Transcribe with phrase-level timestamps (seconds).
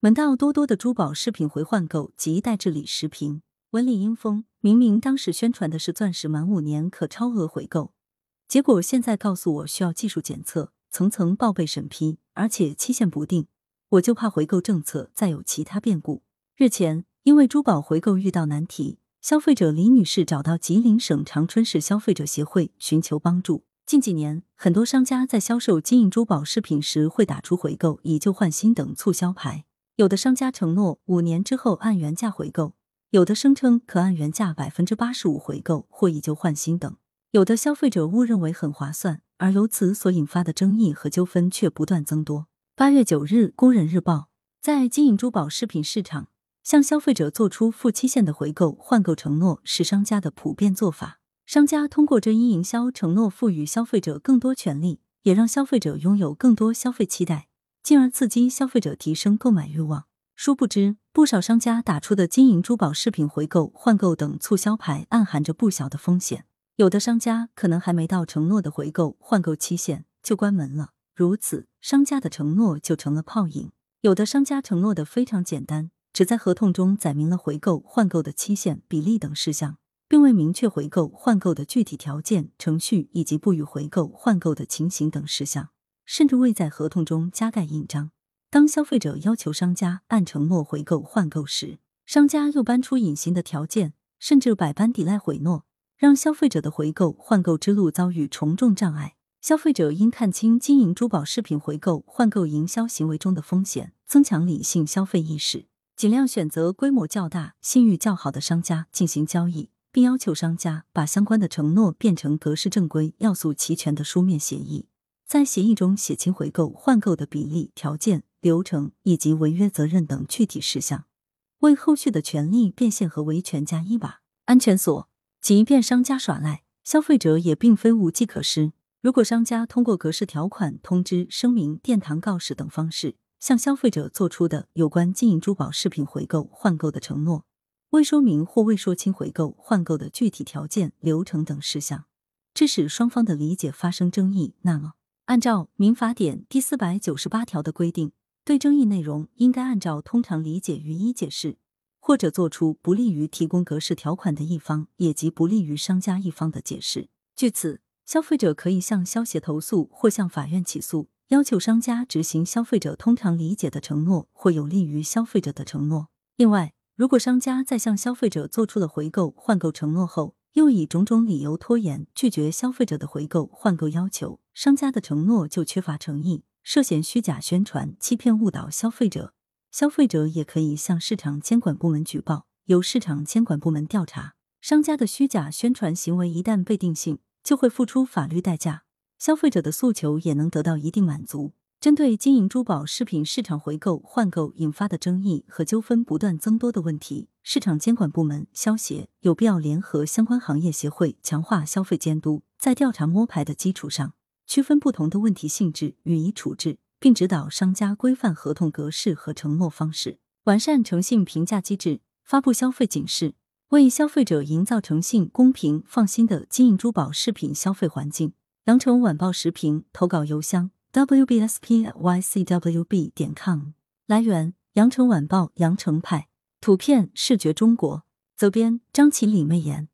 [0.00, 3.42] 门道多多的珠宝饰品回换购及代治理时评。
[3.70, 7.92] 文理阴风，明明当时宣传的是钻石满五年可超额回购，
[8.46, 13.48] 结果现在告诉我需要技术检测、层层报备审批，而且期限不定。
[13.88, 16.22] 我就怕回购政策再有其他变故。
[16.56, 23.64] 日前，因为珠宝回购遇到难题，消费者李女士找到吉林省长春市消费者协会寻求帮助。
[23.84, 29.64] 近几年，很多商家在销售金银珠宝饰品时会打出回购、以旧换新等促销牌。
[29.98, 32.74] 有的商家承诺五年之后按原价回购，
[33.10, 36.96] 有的声称可按原价百分之八十五回购或以旧换新等。
[37.32, 42.46] 有的消费者误认为很划算，而由此所引发的争议和纠纷却不断增多。
[42.76, 44.14] 八月九日，《工人日报》
[44.62, 46.28] 在金银珠宝饰品市场
[46.62, 51.18] 向消费者做出负期限的回购换购承诺是商家的普遍做法。
[51.44, 57.47] 商家通过这一营销承诺，赋予消费者更多权利，也让消费者拥有更多消费期待，
[57.88, 60.04] 进而刺激消费者提升购买欲望。
[60.36, 66.44] 殊不知，不少商家打出的金银珠宝饰品回购、换购等促销牌，暗含着不小的风险。
[66.76, 73.70] 有的商家可能还没到承诺的回购、换购期限就关门了，如此，商家的承诺就成了泡影。
[74.02, 79.78] 有的商家承诺的非常简单，只在合同中载明了回购、换购的期限、比例等事项。
[80.06, 85.68] 并未明确回购换购的具体条件、程序以及不予回购换购的情形等事项，
[86.08, 88.12] 甚至未在合同中加盖印章。
[88.48, 95.66] 当消费者要求商家按承诺回购换购时，商家又搬出隐形的条件，甚至百般抵赖毁诺，
[95.98, 99.16] 让消费者的回购换购之路遭遇重重障碍。
[99.42, 109.68] 消费者应看清金银珠宝饰品回购换购营销行为中的风险，增强理性消费意识，尽量选择规模较大、信誉较好的商家进行交易。
[109.90, 114.86] 并要求商家把相关的承诺变成格式正规、要素齐全的书面协议，
[115.28, 121.04] 在协议中写清回购、换购的比例、条件、流程以及违约责任等具体事项，
[121.58, 125.06] 为后续的权利变现和维权加一把安全锁。
[125.42, 128.72] 即便商家耍赖，消费者也并非无计可施。
[129.02, 137.44] 如果商家通过格式条款、通知、声明、电堂告示等方式，向消费者做出的有关金银珠宝饰品回购、换购的承诺，
[137.90, 142.06] 未说明或未说清回购、换购的具体条件、流程等事项，
[142.54, 144.94] 致使双方的理解发生争议，那么，
[145.28, 148.12] 按照《民法典》第四百九十八条的规定，
[148.46, 151.58] 对争议内容应该按照通常理解予以解释，
[152.00, 157.10] 或者作出不利于提供格式条款的一方，也即不利于商家一方的解释。
[157.36, 166.08] 据此，消费者可以向消协投诉，或向法院起诉，要求商家执行消费者通常理解的承诺或有利于消费者的承诺。
[166.36, 179.34] 另外，如果商家在向消费者做出了回购、换购承诺后，又以种种理由拖延、拒绝消费者的回购、换购要求，商家的承诺就缺乏诚意，涉嫌虚假宣传、欺骗误导消费者。
[179.70, 184.34] 消费者也可以向市场监管部门举报，由市场监管部门调查。
[184.60, 188.82] 商家的虚假宣传行为一旦被定性，就会付出法律代价，
[189.16, 191.52] 消费者的诉求也能得到一定满足。
[191.80, 213.36] 针对金银珠宝饰品市场回购、换购引发的争议和纠纷不断增多的问题，市场监管部门消协有必要联合相关行业协会，强化消费监督，在调查摸排的基础上，区分不同的问题性质予以处置，并指导商家规范合同格式和承诺方式，完善诚信评价机制，发布消费警示，
[213.68, 218.32] 为消费者营造诚信、公平、放心的金银珠宝饰品消费环境。
[218.64, 220.72] 羊城晚报时评投稿邮箱。
[220.92, 222.82] Wbspycwb
[223.14, 223.72] 点 com
[224.06, 226.28] 来源：羊城晚报羊城派。
[226.60, 228.04] 图片视觉中国。
[228.38, 229.88] 责编张起李媚妍。